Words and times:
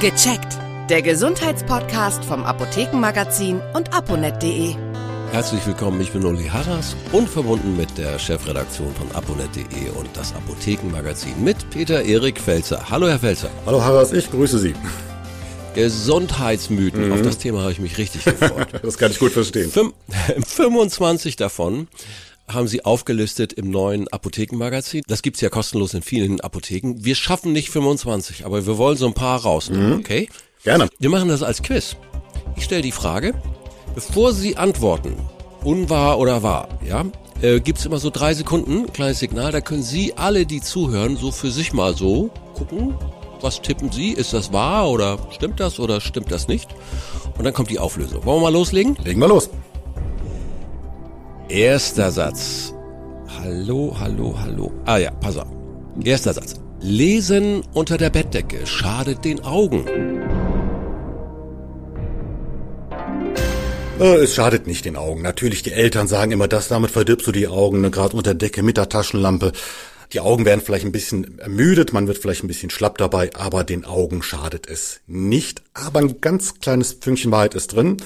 Gecheckt. 0.00 0.56
Der 0.88 1.02
Gesundheitspodcast 1.02 2.24
vom 2.24 2.44
Apothekenmagazin 2.44 3.60
und 3.74 3.92
aponet.de. 3.92 4.76
Herzlich 5.32 5.66
willkommen, 5.66 6.00
ich 6.00 6.12
bin 6.12 6.24
Uli 6.24 6.44
Harras 6.44 6.94
und 7.10 7.28
verbunden 7.28 7.76
mit 7.76 7.98
der 7.98 8.16
Chefredaktion 8.20 8.94
von 8.94 9.10
aponet.de 9.10 9.90
und 9.98 10.08
das 10.14 10.32
Apothekenmagazin 10.36 11.42
mit 11.42 11.68
Peter 11.70 12.04
Erik 12.04 12.40
Felzer. 12.40 12.88
Hallo 12.88 13.08
Herr 13.08 13.18
Felzer. 13.18 13.50
Hallo 13.66 13.82
Harras, 13.82 14.12
ich 14.12 14.30
grüße 14.30 14.60
Sie. 14.60 14.74
Gesundheitsmythen, 15.74 17.08
mhm. 17.08 17.14
auf 17.14 17.22
das 17.22 17.38
Thema 17.38 17.62
habe 17.62 17.72
ich 17.72 17.80
mich 17.80 17.98
richtig 17.98 18.24
gefreut. 18.24 18.68
das 18.82 18.98
kann 18.98 19.10
ich 19.10 19.18
gut 19.18 19.32
verstehen. 19.32 19.68
Fün 19.68 19.92
25 20.46 21.34
davon 21.36 21.88
haben 22.48 22.68
sie 22.68 22.84
aufgelistet 22.84 23.52
im 23.52 23.70
neuen 23.70 24.08
Apothekenmagazin. 24.08 25.02
Das 25.06 25.22
gibt's 25.22 25.40
ja 25.40 25.48
kostenlos 25.48 25.94
in 25.94 26.02
vielen 26.02 26.40
Apotheken. 26.40 26.96
Wir 26.98 27.14
schaffen 27.14 27.52
nicht 27.52 27.70
25, 27.70 28.46
aber 28.46 28.66
wir 28.66 28.78
wollen 28.78 28.96
so 28.96 29.06
ein 29.06 29.14
paar 29.14 29.42
rausnehmen, 29.42 29.90
mhm. 29.90 29.98
okay? 30.00 30.28
Gerne. 30.64 30.88
Wir 30.98 31.10
machen 31.10 31.28
das 31.28 31.42
als 31.42 31.62
Quiz. 31.62 31.96
Ich 32.56 32.64
stelle 32.64 32.82
die 32.82 32.92
Frage, 32.92 33.34
bevor 33.94 34.32
Sie 34.32 34.56
antworten, 34.56 35.14
unwahr 35.62 36.18
oder 36.18 36.42
wahr, 36.42 36.68
ja, 36.86 37.04
äh, 37.40 37.60
gibt's 37.60 37.86
immer 37.86 37.98
so 37.98 38.10
drei 38.10 38.34
Sekunden, 38.34 38.92
kleines 38.92 39.20
Signal, 39.20 39.52
da 39.52 39.60
können 39.60 39.82
Sie 39.82 40.14
alle, 40.16 40.46
die 40.46 40.60
zuhören, 40.60 41.16
so 41.16 41.30
für 41.30 41.50
sich 41.50 41.72
mal 41.72 41.94
so 41.94 42.30
gucken, 42.54 42.94
was 43.40 43.62
tippen 43.62 43.92
Sie? 43.92 44.10
Ist 44.10 44.32
das 44.32 44.52
wahr 44.52 44.90
oder 44.90 45.18
stimmt 45.30 45.60
das 45.60 45.78
oder 45.78 46.00
stimmt 46.00 46.32
das 46.32 46.48
nicht? 46.48 46.68
Und 47.36 47.44
dann 47.44 47.54
kommt 47.54 47.70
die 47.70 47.78
Auflösung. 47.78 48.24
Wollen 48.24 48.38
wir 48.38 48.50
mal 48.50 48.52
loslegen? 48.52 48.96
Legen 49.04 49.20
wir 49.20 49.28
los. 49.28 49.48
Erster 51.48 52.10
Satz. 52.10 52.74
Hallo, 53.40 53.96
hallo, 53.98 54.36
hallo. 54.38 54.70
Ah 54.84 54.98
ja, 54.98 55.10
pass 55.10 55.38
auf. 55.38 55.48
Erster 56.04 56.34
Satz. 56.34 56.56
Lesen 56.80 57.62
unter 57.72 57.96
der 57.96 58.10
Bettdecke 58.10 58.66
schadet 58.66 59.24
den 59.24 59.42
Augen. 59.42 59.86
Äh, 63.98 64.16
es 64.16 64.34
schadet 64.34 64.66
nicht 64.66 64.84
den 64.84 64.96
Augen. 64.96 65.22
Natürlich, 65.22 65.62
die 65.62 65.72
Eltern 65.72 66.06
sagen 66.06 66.32
immer, 66.32 66.48
das 66.48 66.68
damit 66.68 66.90
verdirbst 66.90 67.26
du 67.26 67.32
die 67.32 67.48
Augen, 67.48 67.80
ne, 67.80 67.90
gerade 67.90 68.14
unter 68.14 68.34
Decke 68.34 68.62
mit 68.62 68.76
der 68.76 68.90
Taschenlampe. 68.90 69.52
Die 70.12 70.20
Augen 70.20 70.44
werden 70.44 70.62
vielleicht 70.62 70.86
ein 70.86 70.92
bisschen 70.92 71.38
ermüdet, 71.38 71.92
man 71.92 72.06
wird 72.06 72.18
vielleicht 72.18 72.42
ein 72.42 72.48
bisschen 72.48 72.70
schlapp 72.70 72.96
dabei, 72.98 73.30
aber 73.34 73.62
den 73.62 73.84
Augen 73.84 74.22
schadet 74.22 74.66
es 74.66 75.00
nicht. 75.06 75.62
Aber 75.74 76.00
ein 76.00 76.20
ganz 76.20 76.60
kleines 76.60 76.96
Fünkchen 77.00 77.30
Wahrheit 77.30 77.54
ist 77.54 77.74
drin. 77.74 77.98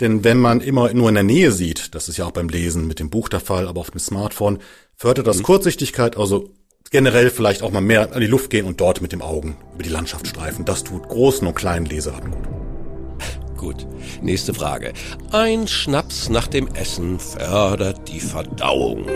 Denn 0.00 0.22
wenn 0.24 0.38
man 0.38 0.60
immer 0.60 0.92
nur 0.92 1.08
in 1.08 1.14
der 1.14 1.24
Nähe 1.24 1.52
sieht, 1.52 1.94
das 1.94 2.08
ist 2.08 2.18
ja 2.18 2.26
auch 2.26 2.32
beim 2.32 2.48
Lesen 2.48 2.86
mit 2.86 2.98
dem 3.00 3.08
Buch 3.08 3.28
der 3.28 3.40
Fall, 3.40 3.68
aber 3.68 3.80
auf 3.80 3.90
dem 3.90 4.00
Smartphone, 4.00 4.58
fördert 4.96 5.26
das 5.26 5.38
mhm. 5.38 5.44
Kurzsichtigkeit, 5.44 6.16
also 6.16 6.50
generell 6.90 7.30
vielleicht 7.30 7.62
auch 7.62 7.70
mal 7.70 7.80
mehr 7.80 8.14
an 8.14 8.20
die 8.20 8.26
Luft 8.26 8.50
gehen 8.50 8.66
und 8.66 8.80
dort 8.80 9.00
mit 9.00 9.12
dem 9.12 9.22
Augen 9.22 9.56
über 9.74 9.82
die 9.82 9.90
Landschaft 9.90 10.26
streifen. 10.26 10.64
Das 10.64 10.84
tut 10.84 11.08
großen 11.08 11.46
und 11.46 11.54
kleinen 11.54 11.86
Leseraten 11.86 12.32
gut. 12.32 12.46
Gut. 13.56 13.86
Nächste 14.20 14.52
Frage. 14.52 14.92
Ein 15.32 15.66
Schnaps 15.66 16.28
nach 16.28 16.46
dem 16.46 16.68
Essen 16.74 17.18
fördert 17.18 18.06
die 18.06 18.20
Verdauung. 18.20 19.06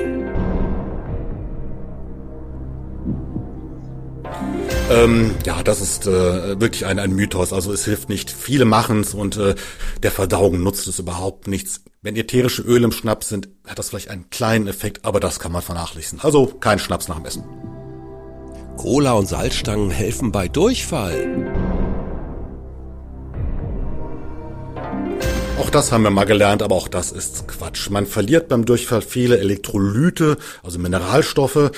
Ähm, 4.91 5.37
ja, 5.47 5.63
das 5.63 5.81
ist 5.81 6.09
äh, 6.09 6.61
wirklich 6.61 6.85
ein, 6.85 6.99
ein 6.99 7.13
Mythos. 7.13 7.53
Also 7.53 7.73
es 7.73 7.85
hilft 7.85 8.09
nicht. 8.09 8.29
Viele 8.29 8.65
machen 8.65 9.01
es 9.01 9.15
und 9.15 9.37
äh, 9.37 9.55
der 10.03 10.11
Verdauung 10.11 10.63
nutzt 10.63 10.89
es 10.89 10.99
überhaupt 10.99 11.47
nichts. 11.47 11.83
Wenn 12.03 12.17
ätherische 12.17 12.63
Öle 12.63 12.87
im 12.87 12.93
Schnaps 12.93 13.29
sind, 13.29 13.49
hat 13.67 13.79
das 13.79 13.91
vielleicht 13.91 14.09
einen 14.09 14.31
kleinen 14.31 14.67
Effekt, 14.67 15.05
aber 15.05 15.21
das 15.21 15.39
kann 15.39 15.53
man 15.53 15.63
vernachlässigen. 15.63 16.25
Also 16.25 16.47
kein 16.47 16.81
Schnaps 16.81 17.07
nach 17.07 17.17
dem 17.17 17.27
Essen. 17.27 17.45
Cola 18.77 19.13
und 19.13 19.29
Salzstangen 19.29 19.91
helfen 19.91 20.33
bei 20.33 20.49
Durchfall. 20.49 21.53
Auch 25.61 25.71
das 25.71 25.93
haben 25.93 26.03
wir 26.03 26.11
mal 26.11 26.25
gelernt, 26.25 26.63
aber 26.63 26.75
auch 26.75 26.89
das 26.89 27.13
ist 27.13 27.47
Quatsch. 27.47 27.91
Man 27.91 28.07
verliert 28.07 28.49
beim 28.49 28.65
Durchfall 28.65 29.03
viele 29.03 29.39
Elektrolyte, 29.39 30.37
also 30.65 30.81
Mineralstoffe. 30.81 31.71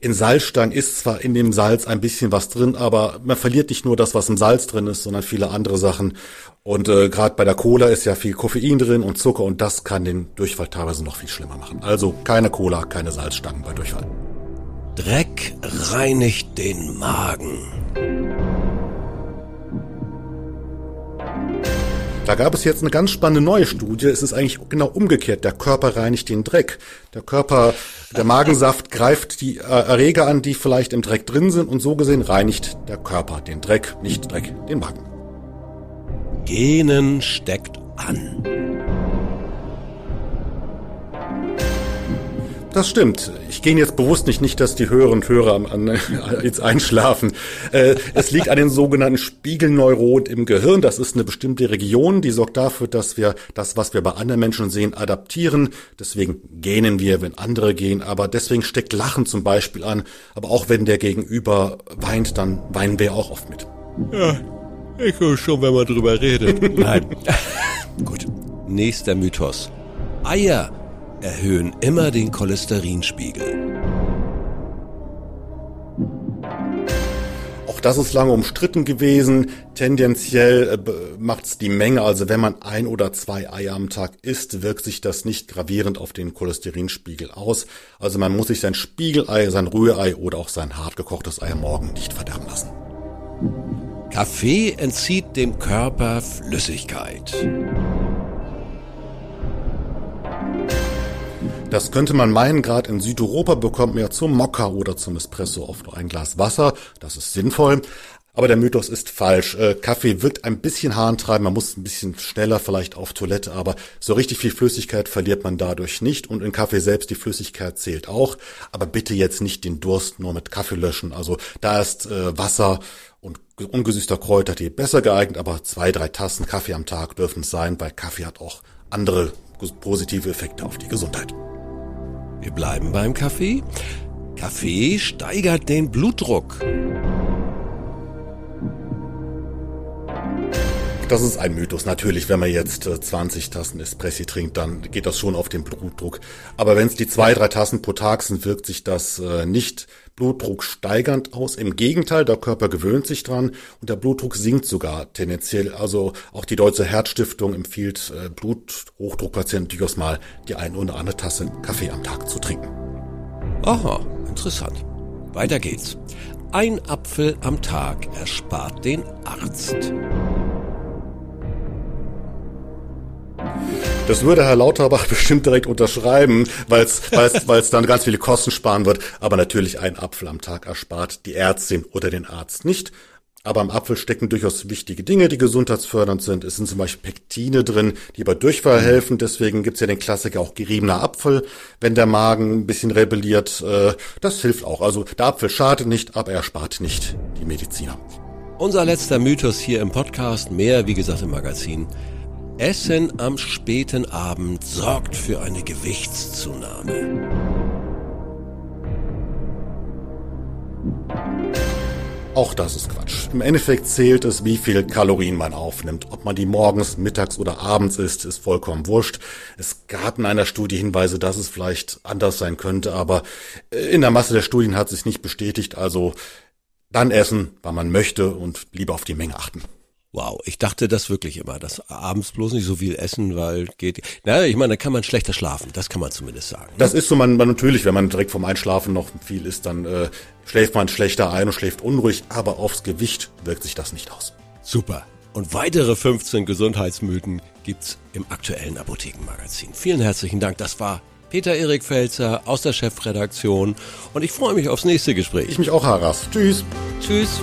In 0.00 0.12
Salzstangen 0.12 0.72
ist 0.72 0.98
zwar 1.00 1.20
in 1.22 1.34
dem 1.34 1.52
Salz 1.52 1.86
ein 1.86 2.00
bisschen 2.00 2.30
was 2.30 2.48
drin, 2.48 2.76
aber 2.76 3.20
man 3.24 3.36
verliert 3.36 3.70
nicht 3.70 3.84
nur 3.84 3.96
das, 3.96 4.14
was 4.14 4.28
im 4.28 4.36
Salz 4.36 4.66
drin 4.66 4.86
ist, 4.86 5.02
sondern 5.02 5.22
viele 5.22 5.50
andere 5.50 5.76
Sachen. 5.78 6.16
Und 6.62 6.88
äh, 6.88 7.08
gerade 7.08 7.34
bei 7.34 7.44
der 7.44 7.54
Cola 7.54 7.86
ist 7.86 8.04
ja 8.04 8.14
viel 8.14 8.34
Koffein 8.34 8.78
drin 8.78 9.02
und 9.02 9.18
Zucker 9.18 9.42
und 9.42 9.60
das 9.60 9.84
kann 9.84 10.04
den 10.04 10.28
Durchfall 10.36 10.68
teilweise 10.68 11.02
noch 11.02 11.16
viel 11.16 11.28
schlimmer 11.28 11.56
machen. 11.56 11.80
Also 11.82 12.14
keine 12.24 12.50
Cola, 12.50 12.84
keine 12.84 13.10
Salzstangen 13.10 13.62
bei 13.62 13.72
Durchfall. 13.72 14.06
Dreck 14.94 15.54
reinigt 15.62 16.58
den 16.58 16.98
Magen. 16.98 18.47
Da 22.28 22.34
gab 22.34 22.52
es 22.52 22.62
jetzt 22.64 22.82
eine 22.82 22.90
ganz 22.90 23.10
spannende 23.10 23.40
neue 23.40 23.64
Studie. 23.64 24.04
Es 24.04 24.22
ist 24.22 24.34
eigentlich 24.34 24.58
genau 24.68 24.88
umgekehrt. 24.88 25.44
Der 25.44 25.52
Körper 25.52 25.96
reinigt 25.96 26.28
den 26.28 26.44
Dreck. 26.44 26.78
Der 27.14 27.22
Körper, 27.22 27.72
der 28.14 28.24
Magensaft 28.24 28.90
greift 28.90 29.40
die 29.40 29.56
Erreger 29.56 30.26
an, 30.26 30.42
die 30.42 30.52
vielleicht 30.52 30.92
im 30.92 31.00
Dreck 31.00 31.24
drin 31.24 31.50
sind 31.50 31.70
und 31.70 31.80
so 31.80 31.96
gesehen 31.96 32.20
reinigt 32.20 32.76
der 32.86 32.98
Körper 32.98 33.40
den 33.40 33.62
Dreck, 33.62 33.96
nicht 34.02 34.30
Dreck, 34.30 34.52
den 34.66 34.80
Magen. 34.80 35.06
Genen 36.44 37.22
steckt 37.22 37.78
an. 37.96 38.67
Das 42.78 42.88
stimmt. 42.88 43.32
Ich 43.50 43.60
gehe 43.60 43.76
jetzt 43.76 43.96
bewusst 43.96 44.28
nicht, 44.28 44.40
nicht, 44.40 44.60
dass 44.60 44.76
die 44.76 44.88
Hörerinnen 44.88 45.22
und 45.22 45.28
Hörer 45.28 45.56
an, 45.56 45.66
an, 45.66 45.98
jetzt 46.44 46.60
einschlafen. 46.60 47.32
Äh, 47.72 47.96
es 48.14 48.30
liegt 48.30 48.48
an 48.48 48.56
den 48.56 48.70
sogenannten 48.70 49.18
Spiegelneuronen 49.18 50.26
im 50.26 50.46
Gehirn. 50.46 50.80
Das 50.80 51.00
ist 51.00 51.16
eine 51.16 51.24
bestimmte 51.24 51.70
Region, 51.70 52.22
die 52.22 52.30
sorgt 52.30 52.56
dafür, 52.56 52.86
dass 52.86 53.16
wir 53.16 53.34
das, 53.54 53.76
was 53.76 53.94
wir 53.94 54.00
bei 54.00 54.12
anderen 54.12 54.38
Menschen 54.38 54.70
sehen, 54.70 54.94
adaptieren. 54.94 55.70
Deswegen 55.98 56.36
gähnen 56.60 57.00
wir, 57.00 57.20
wenn 57.20 57.36
andere 57.36 57.74
gehen. 57.74 58.00
Aber 58.00 58.28
deswegen 58.28 58.62
steckt 58.62 58.92
Lachen 58.92 59.26
zum 59.26 59.42
Beispiel 59.42 59.82
an. 59.82 60.04
Aber 60.36 60.48
auch 60.48 60.68
wenn 60.68 60.84
der 60.84 60.98
Gegenüber 60.98 61.78
weint, 61.96 62.38
dann 62.38 62.62
weinen 62.70 63.00
wir 63.00 63.12
auch 63.12 63.32
oft 63.32 63.50
mit. 63.50 63.66
Ja, 64.12 64.40
ich 65.04 65.18
höre 65.18 65.36
schon, 65.36 65.62
wenn 65.62 65.74
man 65.74 65.84
drüber 65.84 66.20
redet. 66.20 66.78
Nein. 66.78 67.06
Gut. 68.04 68.26
Nächster 68.68 69.16
Mythos. 69.16 69.68
Eier 70.22 70.77
erhöhen 71.22 71.74
immer 71.80 72.10
den 72.10 72.30
Cholesterinspiegel. 72.30 73.78
Auch 77.78 77.80
das 77.80 77.96
ist 77.96 78.12
lange 78.12 78.32
umstritten 78.32 78.84
gewesen. 78.84 79.50
Tendenziell 79.76 80.80
äh, 80.84 80.90
macht 81.16 81.44
es 81.44 81.58
die 81.58 81.68
Menge, 81.68 82.02
also 82.02 82.28
wenn 82.28 82.40
man 82.40 82.60
ein 82.60 82.88
oder 82.88 83.12
zwei 83.12 83.52
Eier 83.52 83.76
am 83.76 83.88
Tag 83.88 84.14
isst, 84.22 84.62
wirkt 84.62 84.82
sich 84.82 85.00
das 85.00 85.24
nicht 85.24 85.46
gravierend 85.46 85.96
auf 85.98 86.12
den 86.12 86.34
Cholesterinspiegel 86.34 87.30
aus. 87.30 87.66
Also 88.00 88.18
man 88.18 88.36
muss 88.36 88.48
sich 88.48 88.58
sein 88.58 88.74
Spiegelei, 88.74 89.48
sein 89.50 89.68
Rührei 89.68 90.16
oder 90.16 90.38
auch 90.38 90.48
sein 90.48 90.76
hart 90.76 90.96
gekochtes 90.96 91.40
Ei 91.40 91.54
morgen 91.54 91.92
nicht 91.92 92.12
verderben 92.12 92.46
lassen. 92.48 92.70
Kaffee 94.10 94.72
entzieht 94.76 95.36
dem 95.36 95.60
Körper 95.60 96.20
Flüssigkeit. 96.20 97.32
Das 101.70 101.90
könnte 101.90 102.14
man 102.14 102.30
meinen, 102.30 102.62
gerade 102.62 102.88
in 102.88 102.98
Südeuropa 102.98 103.54
bekommt 103.54 103.94
man 103.94 104.04
ja 104.04 104.10
zum 104.10 104.32
Mokka 104.32 104.68
oder 104.68 104.96
zum 104.96 105.16
Espresso 105.16 105.68
oft 105.68 105.84
nur 105.84 105.98
ein 105.98 106.08
Glas 106.08 106.38
Wasser. 106.38 106.72
Das 106.98 107.18
ist 107.18 107.34
sinnvoll. 107.34 107.82
Aber 108.32 108.48
der 108.48 108.56
Mythos 108.56 108.88
ist 108.88 109.10
falsch. 109.10 109.54
Äh, 109.56 109.74
Kaffee 109.74 110.22
wird 110.22 110.44
ein 110.44 110.60
bisschen 110.60 110.96
harntreiben, 110.96 111.44
man 111.44 111.52
muss 111.52 111.76
ein 111.76 111.82
bisschen 111.82 112.18
schneller 112.18 112.58
vielleicht 112.58 112.96
auf 112.96 113.12
Toilette, 113.12 113.52
aber 113.52 113.74
so 114.00 114.14
richtig 114.14 114.38
viel 114.38 114.52
Flüssigkeit 114.52 115.08
verliert 115.10 115.44
man 115.44 115.58
dadurch 115.58 116.00
nicht. 116.00 116.30
Und 116.30 116.42
in 116.42 116.52
Kaffee 116.52 116.78
selbst 116.78 117.10
die 117.10 117.16
Flüssigkeit 117.16 117.78
zählt 117.78 118.08
auch. 118.08 118.38
Aber 118.72 118.86
bitte 118.86 119.12
jetzt 119.12 119.42
nicht 119.42 119.64
den 119.64 119.80
Durst 119.80 120.20
nur 120.20 120.32
mit 120.32 120.50
Kaffee 120.50 120.76
löschen. 120.76 121.12
Also 121.12 121.36
da 121.60 121.80
ist 121.82 122.06
äh, 122.06 122.38
Wasser 122.38 122.80
und 123.20 123.40
ungesüßter 123.60 124.16
Kräutertee 124.16 124.70
besser 124.70 125.02
geeignet, 125.02 125.36
aber 125.36 125.62
zwei, 125.64 125.92
drei 125.92 126.08
Tassen 126.08 126.46
Kaffee 126.46 126.72
am 126.72 126.86
Tag 126.86 127.16
dürfen 127.16 127.42
es 127.42 127.50
sein, 127.50 127.78
weil 127.78 127.90
Kaffee 127.90 128.24
hat 128.24 128.40
auch 128.40 128.62
andere 128.88 129.32
positive 129.80 130.30
Effekte 130.30 130.64
auf 130.64 130.78
die 130.78 130.88
Gesundheit. 130.88 131.34
Wir 132.40 132.52
bleiben 132.52 132.92
beim 132.92 133.14
Kaffee. 133.14 133.62
Kaffee 134.36 134.98
steigert 134.98 135.68
den 135.68 135.90
Blutdruck. 135.90 136.60
Das 141.08 141.22
ist 141.22 141.38
ein 141.38 141.54
Mythos. 141.54 141.86
Natürlich, 141.86 142.28
wenn 142.28 142.38
man 142.38 142.50
jetzt 142.50 142.84
20 142.84 143.46
äh, 143.46 143.50
Tassen 143.50 143.80
Espressi 143.80 144.26
trinkt, 144.26 144.58
dann 144.58 144.82
geht 144.82 145.06
das 145.06 145.18
schon 145.18 145.36
auf 145.36 145.48
den 145.48 145.64
Blutdruck. 145.64 146.20
Aber 146.58 146.76
wenn 146.76 146.86
es 146.86 146.96
die 146.96 147.06
zwei, 147.06 147.32
drei 147.32 147.48
Tassen 147.48 147.80
pro 147.80 147.94
Tag 147.94 148.22
sind, 148.22 148.44
wirkt 148.44 148.66
sich 148.66 148.84
das 148.84 149.18
äh, 149.18 149.46
nicht 149.46 149.86
Blutdruck 150.16 150.62
steigernd 150.62 151.32
aus. 151.32 151.56
Im 151.56 151.76
Gegenteil, 151.76 152.26
der 152.26 152.36
Körper 152.36 152.68
gewöhnt 152.68 153.06
sich 153.06 153.22
dran 153.22 153.52
und 153.80 153.88
der 153.88 153.96
Blutdruck 153.96 154.36
sinkt 154.36 154.66
sogar 154.66 155.10
tendenziell. 155.14 155.72
Also 155.72 156.12
auch 156.32 156.44
die 156.44 156.56
Deutsche 156.56 156.84
Herzstiftung 156.84 157.54
empfiehlt 157.54 158.12
äh, 158.14 158.28
Bluthochdruckpatienten 158.28 159.68
durchaus 159.68 159.96
mal 159.96 160.20
die 160.46 160.56
ein 160.56 160.76
oder 160.76 160.96
andere 160.96 161.16
Tasse 161.16 161.50
Kaffee 161.62 161.88
am 161.88 162.02
Tag 162.02 162.28
zu 162.28 162.38
trinken. 162.38 162.68
Aha, 163.62 164.06
interessant. 164.28 164.84
Weiter 165.32 165.58
geht's. 165.58 165.96
ein 166.52 166.86
Apfel 166.86 167.38
am 167.40 167.62
Tag 167.62 168.06
erspart 168.18 168.84
den 168.84 169.04
Arzt. 169.24 169.92
Das 174.08 174.24
würde 174.24 174.42
Herr 174.42 174.56
Lauterbach 174.56 175.06
bestimmt 175.08 175.44
direkt 175.44 175.66
unterschreiben, 175.66 176.48
weil 176.66 176.86
es 176.86 177.70
dann 177.70 177.84
ganz 177.84 178.04
viele 178.04 178.16
Kosten 178.16 178.50
sparen 178.50 178.86
wird. 178.86 179.00
Aber 179.20 179.36
natürlich 179.36 179.80
ein 179.80 179.98
Apfel 179.98 180.28
am 180.28 180.40
Tag 180.40 180.66
erspart 180.66 181.26
die 181.26 181.34
Ärztin 181.34 181.84
oder 181.92 182.08
den 182.08 182.24
Arzt 182.24 182.64
nicht. 182.64 182.90
Aber 183.44 183.60
im 183.60 183.70
Apfel 183.70 183.98
stecken 183.98 184.30
durchaus 184.30 184.70
wichtige 184.70 185.02
Dinge, 185.02 185.28
die 185.28 185.36
gesundheitsfördernd 185.36 186.22
sind. 186.22 186.44
Es 186.44 186.56
sind 186.56 186.66
zum 186.66 186.78
Beispiel 186.78 187.12
Pektine 187.12 187.64
drin, 187.64 187.92
die 188.16 188.24
bei 188.24 188.34
Durchfall 188.34 188.80
helfen. 188.80 189.18
Deswegen 189.18 189.62
gibt's 189.62 189.80
ja 189.80 189.86
den 189.86 189.98
Klassiker 189.98 190.40
auch 190.40 190.54
geriebener 190.54 191.02
Apfel, 191.02 191.44
wenn 191.82 191.94
der 191.94 192.06
Magen 192.06 192.60
ein 192.60 192.66
bisschen 192.66 192.90
rebelliert. 192.90 193.60
Äh, 193.60 193.92
das 194.22 194.40
hilft 194.40 194.64
auch. 194.64 194.80
Also 194.80 195.04
der 195.04 195.26
Apfel 195.26 195.50
schadet 195.50 195.86
nicht, 195.86 196.16
aber 196.16 196.32
er 196.32 196.42
spart 196.42 196.80
nicht 196.80 197.14
die 197.38 197.44
Mediziner. 197.44 197.98
Unser 198.56 198.86
letzter 198.86 199.18
Mythos 199.18 199.60
hier 199.60 199.82
im 199.82 199.92
Podcast, 199.92 200.50
mehr 200.50 200.86
wie 200.86 200.94
gesagt 200.94 201.20
im 201.20 201.30
Magazin. 201.30 201.86
Essen 202.58 203.20
am 203.20 203.38
späten 203.38 204.04
Abend 204.06 204.64
sorgt 204.64 205.14
für 205.14 205.40
eine 205.40 205.62
Gewichtszunahme. 205.62 207.30
Auch 212.34 212.54
das 212.54 212.74
ist 212.74 212.88
Quatsch. 212.88 213.28
Im 213.32 213.42
Endeffekt 213.42 213.86
zählt 213.86 214.24
es, 214.24 214.44
wie 214.44 214.56
viel 214.56 214.84
Kalorien 214.84 215.36
man 215.36 215.54
aufnimmt. 215.54 216.08
Ob 216.10 216.24
man 216.24 216.34
die 216.34 216.46
morgens, 216.46 216.98
mittags 216.98 217.38
oder 217.38 217.60
abends 217.60 217.96
isst, 217.96 218.24
ist 218.24 218.38
vollkommen 218.38 218.88
wurscht. 218.88 219.20
Es 219.56 219.86
gab 219.86 220.18
in 220.18 220.26
einer 220.26 220.44
Studie 220.44 220.78
Hinweise, 220.78 221.20
dass 221.20 221.36
es 221.36 221.48
vielleicht 221.48 222.00
anders 222.02 222.38
sein 222.38 222.56
könnte, 222.56 222.92
aber 222.92 223.22
in 223.70 224.00
der 224.00 224.10
Masse 224.10 224.34
der 224.34 224.42
Studien 224.42 224.74
hat 224.74 224.88
sich 224.88 225.04
nicht 225.04 225.22
bestätigt. 225.22 225.78
Also 225.78 226.12
dann 226.90 227.12
essen, 227.12 227.56
wann 227.62 227.76
man 227.76 227.92
möchte 227.92 228.30
und 228.30 228.66
lieber 228.72 228.94
auf 228.94 229.04
die 229.04 229.14
Menge 229.14 229.36
achten. 229.36 229.62
Wow, 230.12 230.40
ich 230.46 230.56
dachte 230.56 230.88
das 230.88 231.10
wirklich 231.10 231.36
immer, 231.36 231.58
dass 231.58 231.90
abends 231.90 232.32
bloß 232.32 232.54
nicht 232.54 232.64
so 232.64 232.76
viel 232.76 232.96
essen, 232.96 233.36
weil 233.36 233.66
geht. 233.76 234.00
Na, 234.24 234.46
ich 234.46 234.56
meine, 234.56 234.72
da 234.72 234.76
kann 234.76 234.92
man 234.92 235.02
schlechter 235.02 235.34
schlafen, 235.34 235.68
das 235.74 235.90
kann 235.90 236.00
man 236.00 236.10
zumindest 236.10 236.48
sagen. 236.48 236.70
Ne? 236.70 236.78
Das 236.78 236.94
ist 236.94 237.08
so, 237.08 237.16
man, 237.16 237.36
man 237.36 237.46
natürlich, 237.46 237.84
wenn 237.84 237.92
man 237.92 238.08
direkt 238.08 238.30
vom 238.30 238.46
Einschlafen 238.46 238.94
noch 238.94 239.08
viel 239.22 239.44
isst, 239.44 239.66
dann 239.66 239.84
äh, 239.84 240.08
schläft 240.46 240.74
man 240.74 240.88
schlechter 240.88 241.30
ein 241.30 241.48
und 241.48 241.52
schläft 241.52 241.82
unruhig, 241.82 242.24
aber 242.30 242.58
aufs 242.58 242.84
Gewicht 242.84 243.30
wirkt 243.44 243.64
sich 243.64 243.74
das 243.74 243.92
nicht 243.92 244.10
aus. 244.10 244.32
Super. 244.62 245.06
Und 245.34 245.52
weitere 245.52 245.94
15 245.94 246.46
Gesundheitsmythen 246.46 247.42
gibt's 247.62 247.98
im 248.14 248.24
aktuellen 248.30 248.78
Apothekenmagazin. 248.78 249.74
Vielen 249.74 250.00
herzlichen 250.00 250.40
Dank. 250.40 250.56
Das 250.56 250.80
war 250.80 251.02
Peter 251.28 251.54
Erik 251.54 251.84
Felzer 251.84 252.42
aus 252.46 252.62
der 252.62 252.72
Chefredaktion 252.72 253.76
und 254.14 254.22
ich 254.22 254.32
freue 254.32 254.54
mich 254.54 254.70
aufs 254.70 254.86
nächste 254.86 255.14
Gespräch. 255.14 255.50
Ich 255.50 255.58
mich 255.58 255.70
auch, 255.70 255.84
Haras. 255.84 256.26
Tschüss. 256.32 256.64
Tschüss. 257.00 257.42